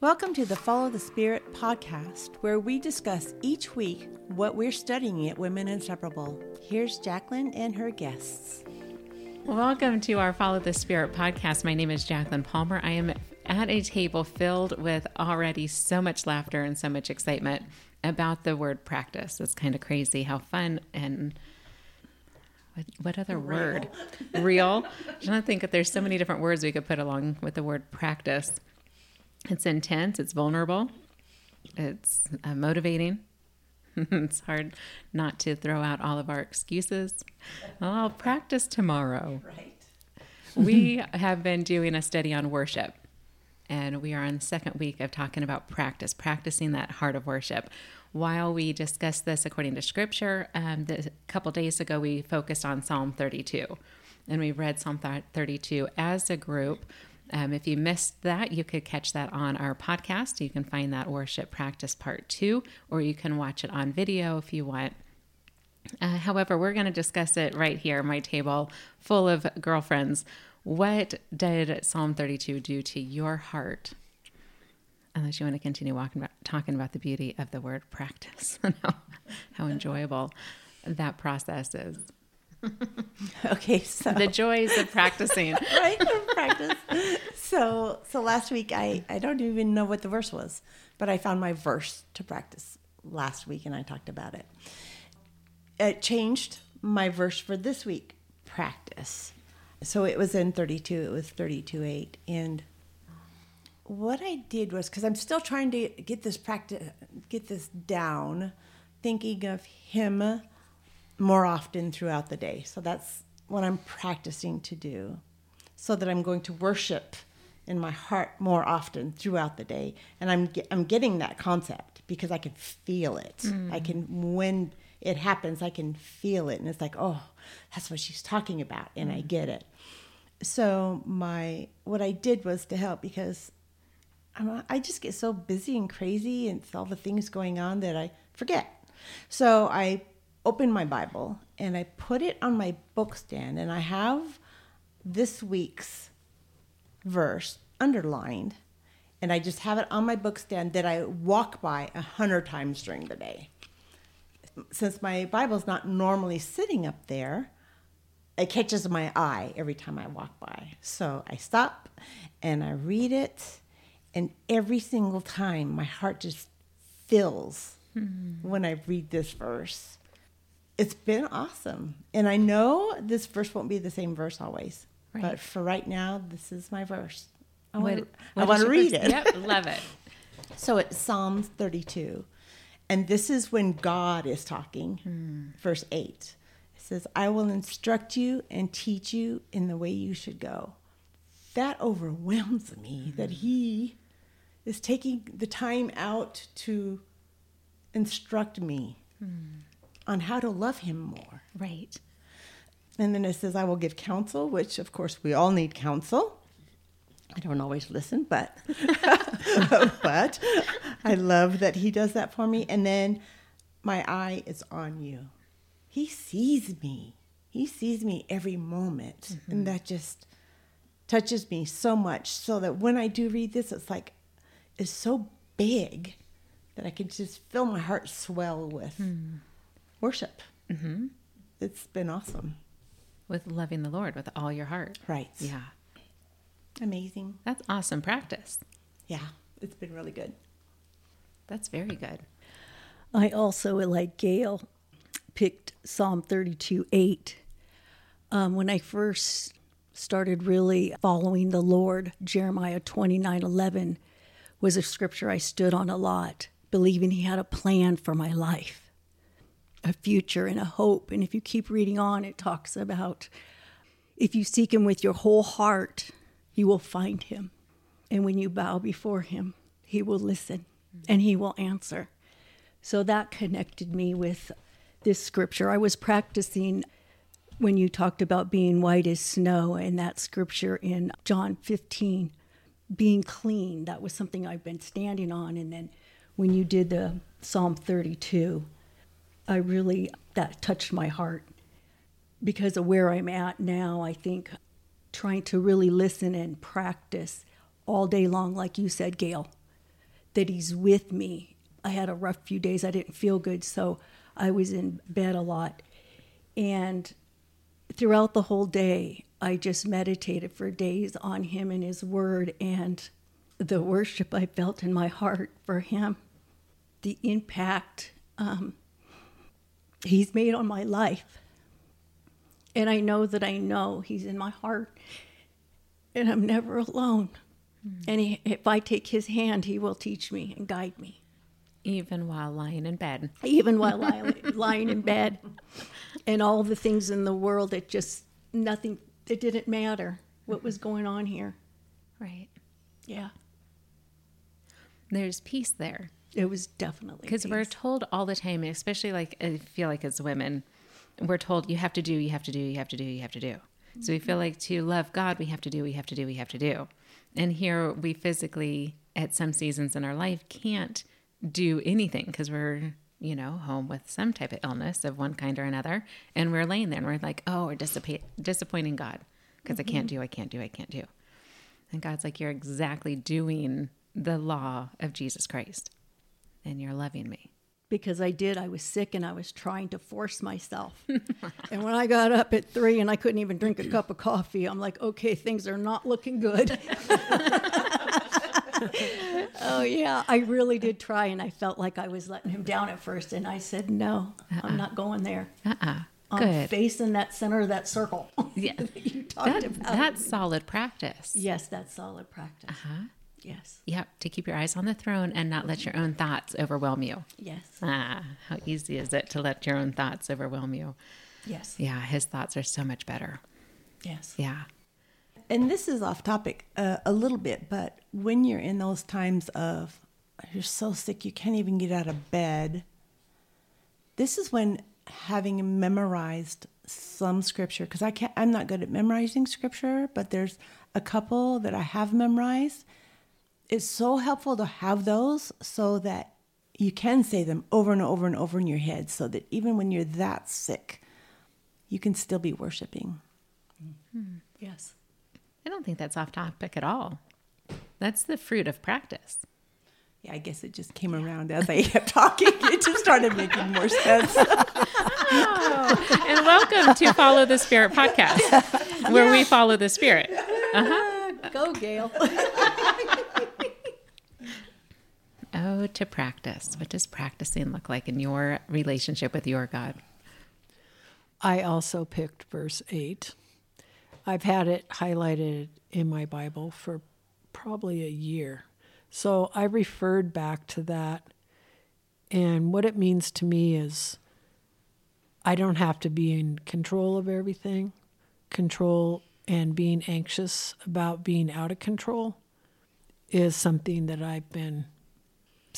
[0.00, 5.28] Welcome to the Follow the Spirit podcast, where we discuss each week what we're studying
[5.28, 6.40] at Women Inseparable.
[6.62, 8.62] Here's Jacqueline and her guests.
[9.44, 11.64] Welcome to our Follow the Spirit podcast.
[11.64, 12.80] My name is Jacqueline Palmer.
[12.84, 13.12] I am
[13.44, 17.64] at a table filled with already so much laughter and so much excitement
[18.04, 19.40] about the word practice.
[19.40, 21.36] It's kind of crazy how fun and
[22.74, 23.58] what, what other Real.
[23.58, 23.88] word?
[24.34, 24.86] Real.
[25.22, 27.64] I don't think that there's so many different words we could put along with the
[27.64, 28.52] word practice.
[29.48, 30.90] It's intense, it's vulnerable,
[31.76, 33.20] it's uh, motivating.
[33.96, 34.74] it's hard
[35.12, 37.24] not to throw out all of our excuses.
[37.80, 39.40] Well, I'll practice tomorrow.
[39.44, 39.74] Right.
[40.54, 42.94] we have been doing a study on worship,
[43.68, 47.26] and we are on the second week of talking about practice, practicing that heart of
[47.26, 47.70] worship.
[48.12, 52.64] While we discuss this according to Scripture, um, the, a couple days ago we focused
[52.64, 53.66] on Psalm 32,
[54.28, 55.00] and we read Psalm
[55.32, 56.84] 32 as a group
[57.32, 60.40] um, if you missed that, you could catch that on our podcast.
[60.40, 64.38] You can find that worship practice part two, or you can watch it on video
[64.38, 64.94] if you want.
[66.00, 70.24] Uh, however, we're going to discuss it right here, my table full of girlfriends.
[70.64, 73.92] What did Psalm 32 do to your heart?
[75.14, 78.58] Unless you want to continue walking about, talking about the beauty of the word practice,
[78.82, 78.94] how,
[79.54, 80.30] how enjoyable
[80.84, 81.96] that process is.
[83.44, 85.98] Okay, so the joys of practicing, right?
[86.28, 86.74] Practice.
[87.34, 90.62] So, so last week I I don't even know what the verse was,
[90.98, 94.46] but I found my verse to practice last week, and I talked about it.
[95.78, 98.16] It changed my verse for this week.
[98.44, 99.32] Practice.
[99.82, 100.94] So it was in 32.
[100.94, 102.62] It was 32 8, and
[103.84, 106.90] what I did was because I'm still trying to get this practice,
[107.28, 108.52] get this down,
[109.02, 110.42] thinking of him
[111.18, 112.62] more often throughout the day.
[112.64, 115.18] So that's what I'm practicing to do
[115.76, 117.16] so that I'm going to worship
[117.66, 119.94] in my heart more often throughout the day.
[120.20, 123.38] And I'm, I'm getting that concept because I can feel it.
[123.44, 123.72] Mm.
[123.72, 126.60] I can, when it happens, I can feel it.
[126.60, 127.22] And it's like, oh,
[127.74, 128.88] that's what she's talking about.
[128.96, 129.16] And mm.
[129.16, 129.64] I get it.
[130.42, 133.52] So my, what I did was to help because
[134.36, 137.96] I'm, I just get so busy and crazy and all the things going on that
[137.96, 138.72] I forget.
[139.28, 140.02] So I
[140.44, 144.38] open my Bible and I put it on my book stand, and I have
[145.04, 146.10] this week's
[147.04, 148.54] verse underlined,
[149.20, 152.46] and I just have it on my book stand that I walk by a hundred
[152.46, 153.50] times during the day.
[154.72, 157.50] Since my Bible's not normally sitting up there,
[158.36, 160.76] it catches my eye every time I walk by.
[160.80, 161.88] So I stop
[162.42, 163.58] and I read it,
[164.14, 166.48] and every single time my heart just
[167.06, 168.48] fills mm-hmm.
[168.48, 169.97] when I read this verse
[170.78, 171.96] it's been awesome.
[172.14, 174.86] And I know this verse won't be the same verse always.
[175.12, 175.22] Right.
[175.22, 177.26] But for right now, this is my verse.
[177.74, 179.04] I want, what, what I want to read verse?
[179.04, 179.10] it.
[179.10, 179.80] Yep, love it.
[180.56, 182.24] so it's Psalms 32.
[182.88, 185.46] And this is when God is talking, hmm.
[185.60, 186.08] verse 8.
[186.08, 186.36] It
[186.76, 190.74] says, I will instruct you and teach you in the way you should go.
[191.54, 193.16] That overwhelms me hmm.
[193.16, 193.98] that He
[194.64, 197.00] is taking the time out to
[197.92, 199.02] instruct me.
[199.18, 199.62] Hmm
[200.08, 201.42] on how to love him more.
[201.56, 201.94] Right.
[202.98, 206.40] And then it says, I will give counsel, which of course we all need counsel.
[207.36, 208.56] I don't always listen, but
[210.02, 210.40] but
[211.04, 212.64] I love that he does that for me.
[212.68, 213.20] And then
[213.82, 215.28] my eye is on you.
[215.88, 217.14] He sees me.
[217.50, 219.28] He sees me every moment.
[219.32, 219.52] Mm-hmm.
[219.52, 220.26] And that just
[221.06, 224.14] touches me so much so that when I do read this, it's like
[224.78, 226.14] it's so big
[226.76, 228.96] that I can just feel my heart swell with.
[228.98, 229.40] Mm
[230.00, 230.42] worship.
[230.70, 231.06] Mm-hmm.
[231.60, 232.56] It's been awesome.
[233.26, 234.98] With loving the Lord with all your heart.
[235.06, 235.28] Right.
[235.38, 235.60] Yeah.
[236.80, 237.38] Amazing.
[237.44, 238.58] That's awesome practice.
[239.06, 239.26] Yeah,
[239.60, 240.32] it's been really good.
[241.46, 242.20] That's very good.
[243.12, 244.62] I also, like Gail,
[245.34, 247.36] picked Psalm 32 8.
[248.30, 249.54] Um, when I first
[249.92, 253.98] started really following the Lord, Jeremiah 29 11
[254.60, 258.32] was a scripture I stood on a lot, believing He had a plan for my
[258.32, 258.87] life
[259.84, 261.10] a future and a hope.
[261.10, 263.28] And if you keep reading on, it talks about
[264.16, 266.10] if you seek him with your whole heart,
[266.54, 267.50] you will find him.
[268.10, 269.54] And when you bow before him,
[269.84, 270.64] he will listen
[271.08, 272.08] and he will answer.
[272.80, 274.50] So that connected me with
[275.02, 275.70] this scripture.
[275.70, 276.84] I was practicing
[277.58, 282.30] when you talked about being white as snow and that scripture in John 15,
[282.94, 283.84] being clean.
[283.84, 285.56] That was something I've been standing on.
[285.56, 285.90] And then
[286.36, 288.64] when you did the Psalm 32,
[289.48, 291.42] I really, that touched my heart
[292.44, 294.02] because of where I'm at now.
[294.02, 294.50] I think
[295.10, 297.44] trying to really listen and practice
[297.86, 299.48] all day long, like you said, Gail,
[300.34, 301.56] that He's with me.
[301.82, 302.84] I had a rough few days.
[302.84, 303.98] I didn't feel good, so
[304.36, 305.82] I was in bed a lot.
[306.56, 307.10] And
[307.94, 313.08] throughout the whole day, I just meditated for days on Him and His Word and
[313.56, 316.16] the worship I felt in my heart for Him,
[317.02, 318.74] the impact um,
[320.04, 321.40] He's made on my life.
[322.74, 324.96] And I know that I know He's in my heart
[326.14, 327.30] and I'm never alone.
[327.86, 328.04] Mm.
[328.08, 331.22] And he, if I take His hand, He will teach me and guide me.
[331.84, 333.30] Even while lying in bed.
[333.44, 335.38] Even while lying, lying in bed.
[336.26, 340.76] And all the things in the world that just nothing, it didn't matter what was
[340.76, 341.56] going on here.
[342.18, 342.48] Right.
[343.06, 343.28] Yeah.
[345.10, 346.10] There's peace there.
[346.34, 350.20] It was definitely because we're told all the time, especially like I feel like as
[350.20, 350.62] women,
[351.20, 353.22] we're told you have to do, you have to do, you have to do, you
[353.22, 353.54] have to do.
[353.54, 354.02] Mm-hmm.
[354.02, 356.26] So we feel like to love God, we have to do, we have to do,
[356.26, 356.88] we have to do.
[357.36, 361.02] And here we physically, at some seasons in our life, can't
[361.50, 365.58] do anything because we're you know home with some type of illness of one kind
[365.58, 366.04] or another,
[366.34, 369.20] and we're laying there and we're like, oh, we're disappointing God
[369.62, 369.88] because mm-hmm.
[369.88, 371.04] I can't do, I can't do, I can't do.
[371.90, 375.90] And God's like, you're exactly doing the law of Jesus Christ
[376.68, 377.50] and you're loving me.
[377.88, 378.58] Because I did.
[378.58, 381.02] I was sick and I was trying to force myself.
[381.70, 384.18] and when I got up at three and I couldn't even drink a cup of
[384.18, 386.78] coffee, I'm like, okay, things are not looking good.
[389.62, 390.22] oh, yeah.
[390.28, 393.32] I really did try and I felt like I was letting him down at first.
[393.32, 394.60] And I said, no, uh-uh.
[394.64, 395.48] I'm not going there.
[395.64, 395.90] Uh uh-uh.
[395.90, 396.00] uh
[396.30, 396.68] I'm Good.
[396.68, 398.30] facing that center of that circle.
[398.54, 398.74] Yeah.
[398.76, 399.92] that you talked that, about.
[399.92, 401.32] That's solid practice.
[401.34, 402.68] Yes, that's solid practice.
[402.68, 403.04] Uh-huh.
[403.42, 403.80] Yes.
[403.86, 404.08] Yep.
[404.20, 407.24] To keep your eyes on the throne and not let your own thoughts overwhelm you.
[407.38, 407.78] Yes.
[407.82, 410.94] Ah, how easy is it to let your own thoughts overwhelm you?
[411.46, 411.76] Yes.
[411.78, 412.00] Yeah.
[412.00, 413.40] His thoughts are so much better.
[414.02, 414.34] Yes.
[414.36, 414.62] Yeah.
[415.50, 419.48] And this is off topic uh, a little bit, but when you're in those times
[419.50, 420.00] of
[420.52, 422.84] you're so sick you can't even get out of bed,
[424.16, 429.46] this is when having memorized some scripture because I can't I'm not good at memorizing
[429.46, 430.58] scripture, but there's
[430.94, 432.84] a couple that I have memorized
[433.68, 436.32] it's so helpful to have those so that
[436.78, 439.76] you can say them over and over and over in your head so that even
[439.76, 441.02] when you're that sick,
[441.88, 443.20] you can still be worshiping.
[443.84, 444.36] Mm-hmm.
[444.58, 444.94] Yes.
[445.66, 447.18] I don't think that's off topic at all.
[447.98, 449.38] That's the fruit of practice.
[450.22, 452.48] Yeah, I guess it just came around as I kept talking.
[452.48, 454.34] It just started making more sense.
[454.36, 459.32] oh, and welcome to Follow the Spirit podcast, where yeah.
[459.32, 460.30] we follow the Spirit.
[460.74, 461.48] Uh-huh.
[461.50, 462.12] Go, Gail.
[465.54, 466.76] Oh, to practice.
[466.78, 469.94] What does practicing look like in your relationship with your God?
[471.40, 473.34] I also picked verse 8.
[474.26, 477.00] I've had it highlighted in my Bible for
[477.52, 478.64] probably a year.
[479.10, 481.32] So I referred back to that.
[482.30, 484.18] And what it means to me is
[485.44, 487.92] I don't have to be in control of everything.
[488.50, 492.36] Control and being anxious about being out of control
[493.30, 494.86] is something that I've been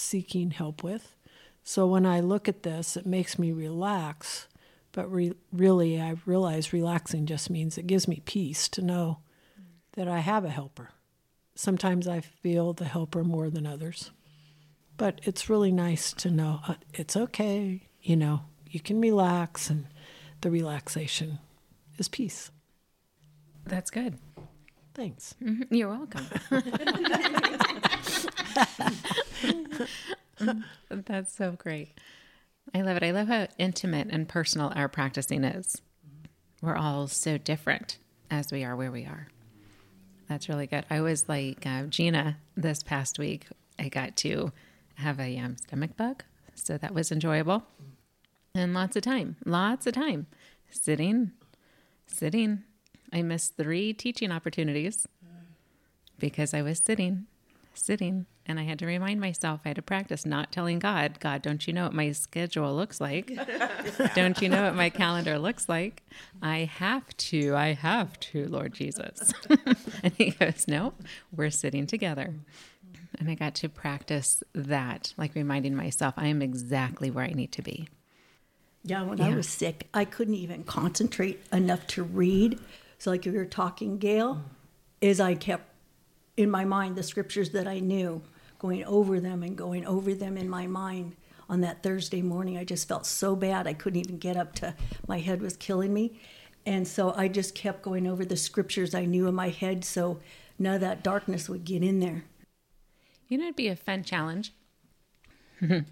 [0.00, 1.14] seeking help with.
[1.62, 4.48] So when I look at this, it makes me relax.
[4.92, 9.18] But re- really, I realize relaxing just means it gives me peace to know
[9.92, 10.90] that I have a helper.
[11.54, 14.10] Sometimes I feel the helper more than others.
[14.96, 19.86] But it's really nice to know uh, it's okay, you know, you can relax, and
[20.42, 21.38] the relaxation
[21.98, 22.50] is peace.
[23.66, 24.18] That's good.
[24.94, 25.34] Thanks.
[25.42, 25.74] Mm-hmm.
[25.74, 26.26] You're welcome.
[30.90, 31.98] That's so great.
[32.74, 33.02] I love it.
[33.02, 35.80] I love how intimate and personal our practicing is.
[36.62, 37.98] We're all so different
[38.30, 39.28] as we are where we are.
[40.28, 40.84] That's really good.
[40.88, 43.46] I was like uh, Gina this past week.
[43.78, 44.52] I got to
[44.94, 46.22] have a um, stomach bug,
[46.54, 47.64] so that was enjoyable.
[48.54, 50.26] And lots of time, lots of time
[50.70, 51.32] sitting,
[52.06, 52.62] sitting.
[53.12, 55.06] I missed three teaching opportunities
[56.18, 57.26] because I was sitting
[57.74, 61.40] sitting and I had to remind myself, I had to practice not telling God, God,
[61.40, 63.32] don't you know what my schedule looks like?
[64.14, 66.02] don't you know what my calendar looks like?
[66.42, 69.32] I have to, I have to, Lord Jesus.
[70.02, 70.92] and he goes, No,
[71.34, 72.34] we're sitting together.
[73.18, 77.52] And I got to practice that, like reminding myself, I am exactly where I need
[77.52, 77.88] to be.
[78.82, 79.26] Yeah, when yeah.
[79.26, 82.58] I was sick, I couldn't even concentrate enough to read.
[82.98, 84.42] So, like you were talking, Gail,
[85.00, 85.64] is I kept
[86.36, 88.22] in my mind the scriptures that I knew,
[88.60, 91.16] going over them and going over them in my mind.
[91.48, 93.66] On that Thursday morning, I just felt so bad.
[93.66, 94.72] I couldn't even get up to,
[95.08, 96.20] my head was killing me.
[96.64, 100.20] And so I just kept going over the scriptures I knew in my head so
[100.60, 102.22] none of that darkness would get in there.
[103.26, 104.52] You know, it'd be a fun challenge.
[105.60, 105.84] Here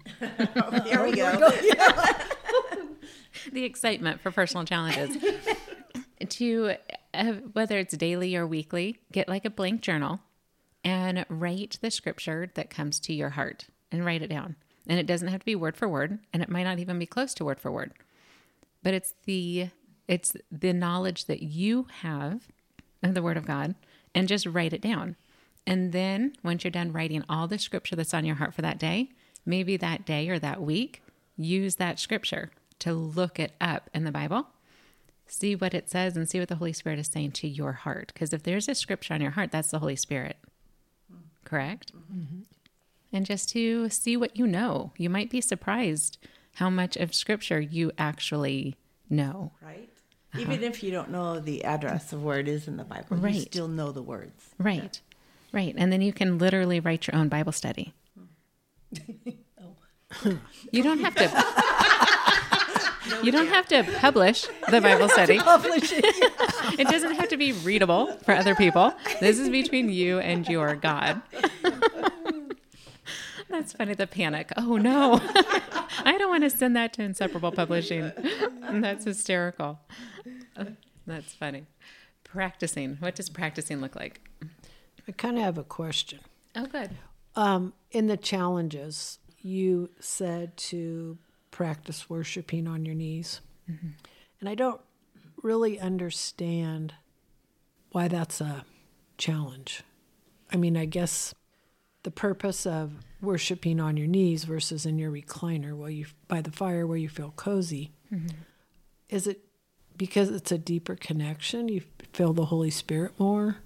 [1.03, 1.49] we go.
[3.51, 5.17] the excitement for personal challenges.
[6.29, 6.75] to
[7.13, 10.21] uh, whether it's daily or weekly, get like a blank journal
[10.83, 14.55] and write the scripture that comes to your heart and write it down.
[14.87, 17.05] And it doesn't have to be word for word, and it might not even be
[17.05, 17.93] close to word for word.
[18.81, 19.69] But it's the
[20.07, 22.47] it's the knowledge that you have
[23.03, 23.75] of the word of God
[24.15, 25.15] and just write it down.
[25.67, 28.79] And then once you're done writing all the scripture that's on your heart for that
[28.79, 29.09] day,
[29.45, 31.03] maybe that day or that week,
[31.37, 34.47] use that scripture to look it up in the Bible,
[35.27, 38.11] see what it says, and see what the Holy Spirit is saying to your heart.
[38.13, 40.37] Because if there's a scripture on your heart, that's the Holy Spirit.
[41.49, 41.91] Correct?
[41.95, 42.41] Mm-hmm.
[43.11, 46.19] And just to see what you know, you might be surprised
[46.55, 48.75] how much of scripture you actually
[49.09, 49.51] know.
[49.61, 49.89] Right.
[50.33, 50.41] Uh-huh.
[50.41, 53.33] Even if you don't know the address of where it is in the Bible, right.
[53.33, 54.49] you still know the words.
[54.59, 55.01] Right.
[55.01, 55.59] Yeah.
[55.59, 55.73] Right.
[55.75, 57.93] And then you can literally write your own Bible study.
[60.23, 60.37] oh.
[60.71, 62.05] you don't have to.
[63.23, 65.39] you don't have to publish the Bible study.
[65.39, 66.05] Publish it.
[66.79, 68.93] it doesn't have to be readable for other people.
[69.19, 71.21] This is between you and your God.
[73.49, 74.51] That's funny, the panic.
[74.57, 75.19] Oh no,
[76.05, 78.11] I don't want to send that to Inseparable Publishing.
[78.71, 79.79] That's hysterical.
[81.07, 81.65] That's funny.
[82.23, 82.97] Practicing.
[82.99, 84.21] What does practicing look like?
[85.07, 86.19] I kind of have a question.
[86.55, 86.91] Oh, good.
[87.35, 91.17] Um, in the challenges, you said to
[91.51, 93.41] practice worshiping on your knees.
[93.69, 93.89] Mm-hmm.
[94.39, 94.81] And I don't
[95.41, 96.93] really understand
[97.91, 98.65] why that's a
[99.17, 99.83] challenge.
[100.51, 101.33] I mean, I guess
[102.03, 106.51] the purpose of worshiping on your knees versus in your recliner while you by the
[106.51, 108.27] fire where you feel cozy mm-hmm.
[109.09, 109.41] is it
[109.97, 111.81] because it's a deeper connection you
[112.13, 113.57] feel the holy spirit more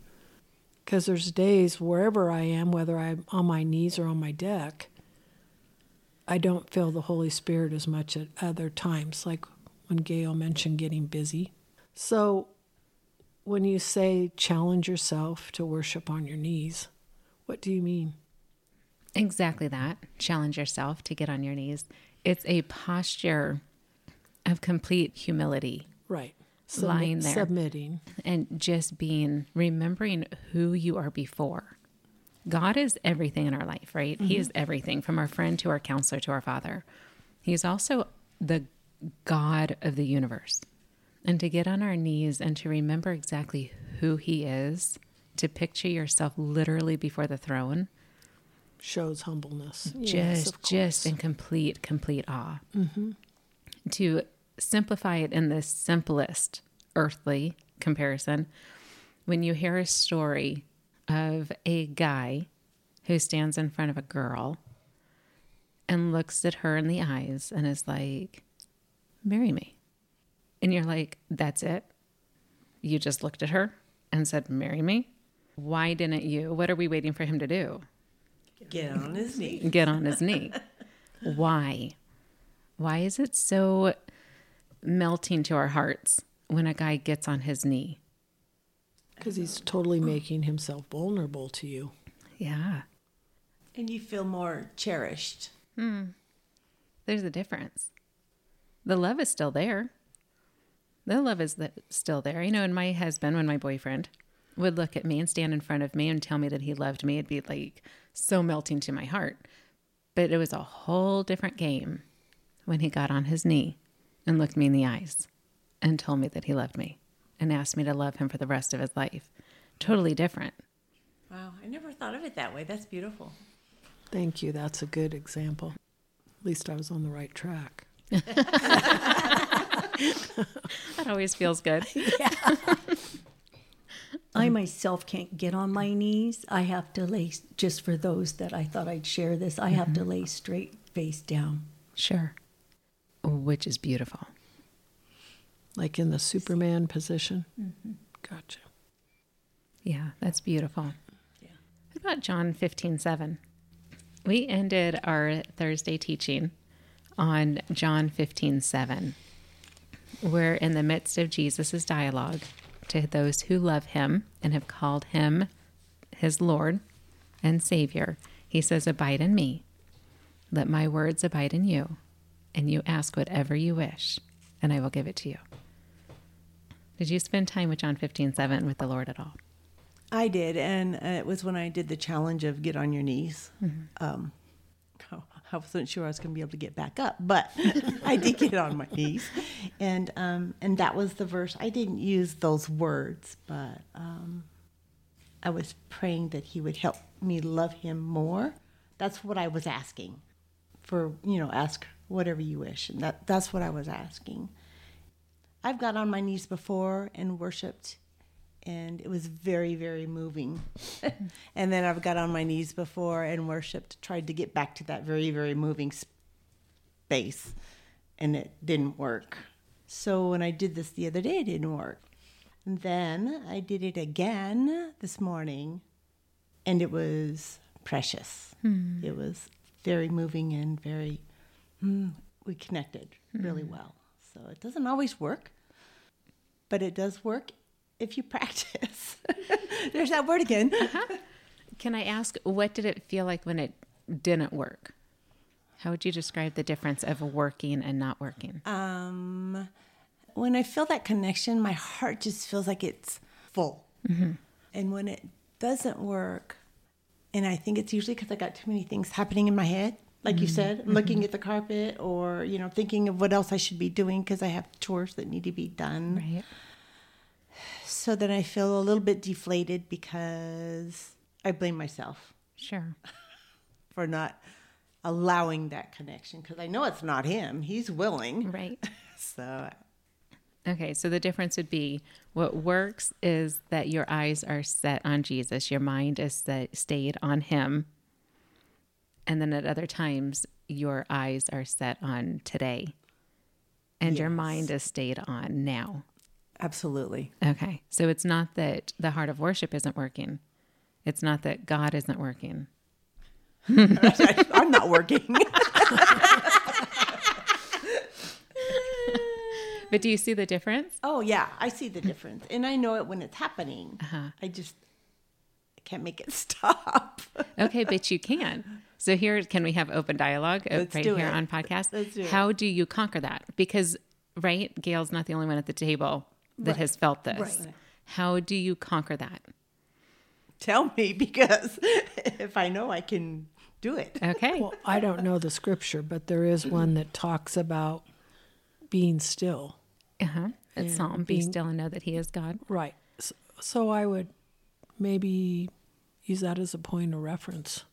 [0.83, 4.89] because there's days wherever i am whether i'm on my knees or on my deck
[6.27, 9.45] i don't feel the holy spirit as much at other times like
[9.87, 11.53] when gail mentioned getting busy
[11.93, 12.47] so
[13.43, 16.87] when you say challenge yourself to worship on your knees
[17.45, 18.13] what do you mean
[19.15, 19.97] Exactly that.
[20.17, 21.85] Challenge yourself to get on your knees.
[22.23, 23.61] It's a posture
[24.45, 25.87] of complete humility.
[26.07, 26.33] Right.
[26.67, 27.33] Submit, lying there.
[27.33, 28.01] Submitting.
[28.25, 31.77] And just being, remembering who you are before.
[32.47, 34.17] God is everything in our life, right?
[34.17, 34.27] Mm-hmm.
[34.27, 36.83] He is everything from our friend to our counselor to our father.
[37.41, 38.07] He's also
[38.39, 38.63] the
[39.25, 40.62] God of the universe.
[41.25, 45.00] And to get on our knees and to remember exactly who He is,
[45.38, 47.88] to picture yourself literally before the throne
[48.79, 49.93] shows humbleness.
[50.01, 52.59] Just, yes, just in complete, complete awe.
[52.75, 53.12] Mm-hmm.
[53.91, 54.21] To
[54.59, 56.62] simplify it in the simplest
[56.95, 58.47] earthly comparison,
[59.25, 60.65] when you hear a story
[61.07, 62.48] of a guy
[63.05, 64.57] who stands in front of a girl
[65.88, 68.43] and looks at her in the eyes and is like,
[69.24, 69.75] Marry me.
[70.62, 71.86] And you're like, That's it?
[72.81, 73.74] You just looked at her
[74.12, 75.10] and said, Marry me?
[75.55, 76.53] Why didn't you?
[76.53, 77.81] What are we waiting for him to do?
[78.69, 79.60] Get on his knee.
[79.60, 80.51] Get on his knee.
[81.36, 81.91] Why?
[82.77, 83.93] Why is it so
[84.81, 88.00] melting to our hearts when a guy gets on his knee?
[89.15, 91.91] Because he's totally making himself vulnerable to you.
[92.38, 92.82] Yeah.
[93.75, 95.50] And you feel more cherished.
[95.77, 96.03] Hmm.
[97.05, 97.91] There's a difference.
[98.86, 99.91] The love is still there.
[101.05, 101.58] The love is
[101.89, 102.41] still there.
[102.43, 104.10] You know, and my husband, when my boyfriend
[104.55, 106.74] would look at me and stand in front of me and tell me that he
[106.74, 107.82] loved me, it'd be like,
[108.13, 109.38] so melting to my heart.
[110.15, 112.03] But it was a whole different game
[112.65, 113.77] when he got on his knee
[114.27, 115.27] and looked me in the eyes
[115.82, 117.00] and told me that he loved me
[117.43, 119.29] and asked me to love him for the rest of his life.
[119.77, 120.53] Totally different.
[121.29, 122.63] Wow, I never thought of it that way.
[122.63, 123.33] That's beautiful.
[124.12, 124.51] Thank you.
[124.51, 125.73] That's a good example.
[126.39, 127.85] At least I was on the right track.
[128.09, 128.25] that
[131.07, 131.85] always feels good.
[131.95, 132.29] Yeah.
[134.35, 136.43] I myself can't get on my knees.
[136.50, 139.89] I have to lay, just for those that I thought I'd share this, I have
[139.89, 140.03] mm-hmm.
[140.03, 141.65] to lay straight face down.
[141.93, 142.33] Sure.
[143.23, 144.21] Which is beautiful.
[145.75, 147.45] Like in the Superman position?
[147.59, 147.93] Mm-hmm.
[148.29, 148.59] Gotcha.
[149.81, 150.93] Yeah, that's beautiful.
[151.41, 151.49] Yeah.
[151.91, 153.37] What about John 15 7?
[154.25, 156.51] We ended our Thursday teaching
[157.17, 159.15] on John 15 7,
[160.21, 162.41] where in the midst of Jesus' dialogue,
[162.89, 165.47] to those who love him and have called him
[166.15, 166.79] his Lord
[167.41, 168.17] and Savior.
[168.47, 169.63] He says, Abide in me.
[170.51, 171.97] Let my words abide in you,
[172.53, 174.19] and you ask whatever you wish,
[174.61, 175.37] and I will give it to you.
[176.97, 179.33] Did you spend time with John 15 7 with the Lord at all?
[180.12, 183.01] I did, and uh, it was when I did the challenge of get on your
[183.01, 183.50] knees.
[184.00, 184.31] Um,
[185.12, 187.51] oh, I wasn't sure I was going to be able to get back up, but
[188.05, 189.27] I did get on my knees,
[189.79, 191.57] and um, and that was the verse.
[191.59, 194.43] I didn't use those words, but um,
[195.41, 198.53] I was praying that He would help me love Him more.
[199.00, 200.21] That's what I was asking
[200.83, 201.13] for.
[201.23, 204.50] You know, ask whatever you wish, and that that's what I was asking.
[205.63, 207.98] I've got on my knees before and worshipped,
[208.63, 210.62] and it was very, very moving.
[211.55, 214.84] and then I've got on my knees before and worshipped, tried to get back to
[214.86, 217.53] that very, very moving space,
[218.20, 219.38] and it didn't work.
[219.88, 222.01] So when I did this the other day, it didn't work.
[222.65, 225.82] And then I did it again this morning,
[226.65, 228.55] and it was precious.
[229.05, 229.50] It was
[229.84, 231.20] very moving and very,
[231.84, 232.12] mm,
[232.46, 233.96] we connected really well.
[234.33, 235.51] So it doesn't always work,
[236.69, 237.51] but it does work
[237.99, 239.17] if you practice.
[239.93, 240.71] There's that word again.
[241.79, 243.73] Can I ask, what did it feel like when it
[244.21, 244.93] didn't work?
[245.79, 248.61] How would you describe the difference of working and not working?
[248.65, 249.67] Um,
[250.33, 253.19] when I feel that connection, my heart just feels like it's
[253.51, 253.83] full.
[254.07, 254.31] Mm-hmm.
[254.73, 255.27] And when it
[255.59, 256.57] doesn't work,
[257.33, 259.97] and I think it's usually because I got too many things happening in my head,
[260.23, 260.55] like you mm-hmm.
[260.55, 260.91] said, mm-hmm.
[260.91, 264.21] looking at the carpet or, you know, thinking of what else I should be doing
[264.21, 266.15] because I have chores that need to be done.
[266.15, 266.43] right.
[267.85, 271.11] So then I feel a little bit deflated because
[271.45, 272.95] I blame myself Sure.
[273.93, 274.41] for not
[275.03, 277.61] allowing that connection because I know it's not him.
[277.61, 278.51] He's willing.
[278.51, 278.79] Right.
[279.15, 279.69] So
[280.65, 282.01] Okay, so the difference would be
[282.31, 287.17] what works is that your eyes are set on Jesus, your mind is set, stayed
[287.21, 287.85] on Him,
[289.27, 292.87] and then at other times your eyes are set on today,
[294.01, 296.03] and your mind is stayed on now.
[296.59, 297.31] absolutely.
[297.45, 300.39] Okay, so it's not that the heart of worship isn't working,
[301.05, 302.67] it's not that God isn't working.
[303.69, 305.35] I'm not working.
[309.91, 310.95] But do you see the difference?
[311.03, 313.99] oh yeah, I see the difference, and I know it when it's happening.
[314.01, 314.29] Uh-huh.
[314.41, 314.73] I just
[315.77, 317.21] I can't make it stop.
[317.59, 318.81] Okay, but you can.
[319.03, 321.33] So here, can we have open dialogue uh, Let's right do here it.
[321.33, 321.89] on podcast?
[321.91, 322.29] Let's do it.
[322.29, 323.43] How do you conquer that?
[323.57, 323.97] Because
[324.39, 326.25] right, Gail's not the only one at the table
[326.59, 326.77] that Right.
[326.77, 327.37] has felt this.
[327.37, 327.73] Right.
[328.05, 329.41] How do you conquer that?
[330.61, 333.47] Tell me because if I know, I can
[333.81, 334.17] do it.
[334.23, 334.61] Okay.
[334.61, 338.03] Well, I don't know the scripture, but there is one that talks about
[338.89, 339.75] being still.
[340.21, 340.47] uh-huh.
[340.77, 342.57] It's Yeah, Psalm, be still and know that He is God.
[342.69, 342.95] Right.
[343.19, 344.29] So, so I would
[344.97, 345.69] maybe
[346.23, 347.83] use that as a point of reference.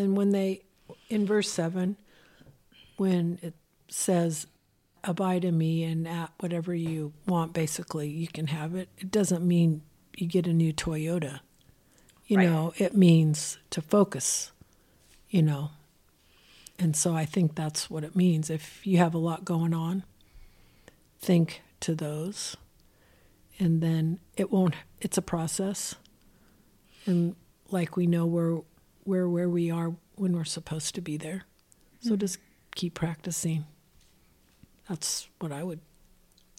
[0.00, 0.62] And when they,
[1.08, 1.96] in verse 7,
[2.96, 3.54] when it
[3.88, 4.46] says,
[5.04, 9.46] abide in me and at whatever you want, basically, you can have it, it doesn't
[9.46, 9.82] mean
[10.16, 11.40] you get a new Toyota.
[12.26, 12.48] You Right.
[12.48, 14.52] know, it means to focus,
[15.28, 15.70] you know.
[16.78, 18.48] And so I think that's what it means.
[18.50, 20.04] If you have a lot going on,
[21.20, 22.56] think to those
[23.58, 25.94] and then it won't it's a process
[27.06, 27.36] and
[27.70, 28.60] like we know we're
[29.04, 31.44] we're where we are when we're supposed to be there.
[32.00, 32.18] So mm-hmm.
[32.18, 32.38] just
[32.74, 33.64] keep practicing.
[34.88, 35.80] That's what i would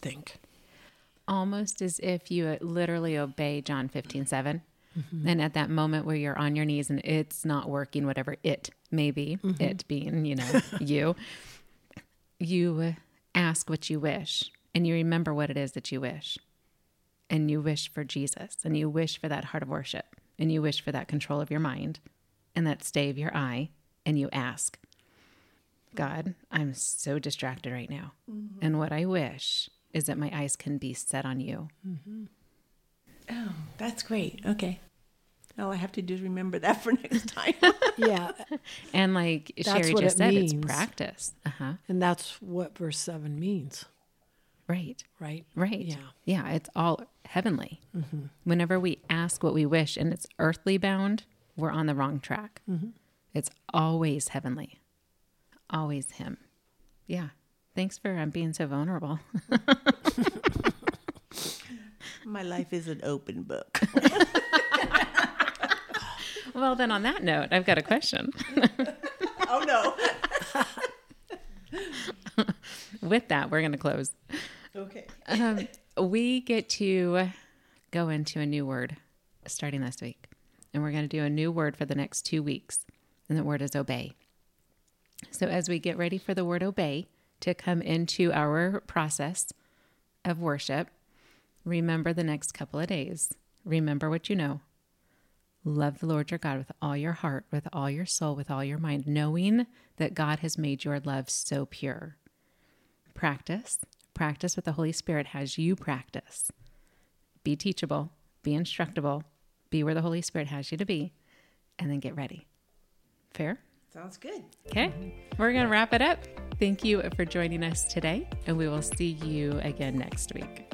[0.00, 0.38] think.
[1.28, 4.62] Almost as if you uh, literally obey John 15, 7.
[4.98, 5.28] Mm-hmm.
[5.28, 8.70] And at that moment where you're on your knees and it's not working, whatever it
[8.90, 9.62] may be, mm-hmm.
[9.62, 11.16] it being, you know, you,
[12.38, 12.92] you uh,
[13.34, 16.38] ask what you wish and you remember what it is that you wish.
[17.30, 20.60] And you wish for Jesus and you wish for that heart of worship and you
[20.60, 22.00] wish for that control of your mind
[22.54, 23.70] and that stay of your eye
[24.06, 24.78] and you ask,
[25.94, 28.12] God, I'm so distracted right now.
[28.30, 28.58] Mm-hmm.
[28.62, 31.68] And what I wish is that my eyes can be set on you.
[31.86, 32.24] Mm-hmm.
[33.30, 34.40] Oh, that's great.
[34.46, 34.80] Okay.
[35.58, 37.54] All I have to do is remember that for next time.
[37.98, 38.32] yeah
[38.94, 41.34] And like That's Sherry just it said, it's practice.
[41.44, 41.72] Uh huh.
[41.88, 43.84] and that's what verse 7 means
[44.66, 45.02] Right.
[45.20, 45.80] right Right.
[45.84, 46.48] yeah Yeah.
[46.52, 47.80] It's all heavenly.
[47.94, 48.26] Mm-hmm.
[48.44, 51.24] Whenever we ask what we wish and it's earthly bound,
[51.56, 52.62] we're on the wrong track.
[53.34, 54.80] It's always heavenly,
[55.70, 56.38] always Him.
[57.06, 57.28] Yeah.
[57.74, 59.18] Thanks for um, being so vulnerable.
[62.24, 63.80] My life is an open book.
[66.54, 68.30] well, then on that note, I've got a question.
[69.48, 69.96] oh no.
[73.02, 74.12] With that, we're going to close.
[74.76, 75.06] Okay.
[75.26, 75.66] Um,
[75.98, 77.28] we get to
[77.90, 78.96] go into a new word
[79.46, 80.28] starting this week.
[80.72, 82.84] And we're going to do a new word for the next two weeks.
[83.28, 84.12] And the word is obey.
[85.30, 87.06] So, as we get ready for the word obey
[87.40, 89.52] to come into our process
[90.24, 90.88] of worship,
[91.64, 93.32] remember the next couple of days
[93.64, 94.60] remember what you know.
[95.64, 98.64] Love the Lord your God with all your heart, with all your soul, with all
[98.64, 102.16] your mind, knowing that God has made your love so pure.
[103.14, 103.78] Practice.
[104.14, 106.50] Practice what the Holy Spirit has you practice.
[107.44, 108.10] Be teachable,
[108.42, 109.22] be instructable,
[109.72, 111.12] be where the Holy Spirit has you to be,
[111.80, 112.46] and then get ready.
[113.32, 113.58] Fair?
[113.92, 114.44] Sounds good.
[114.68, 115.08] Okay, mm-hmm.
[115.36, 116.18] we're going to wrap it up.
[116.60, 120.72] Thank you for joining us today, and we will see you again next week.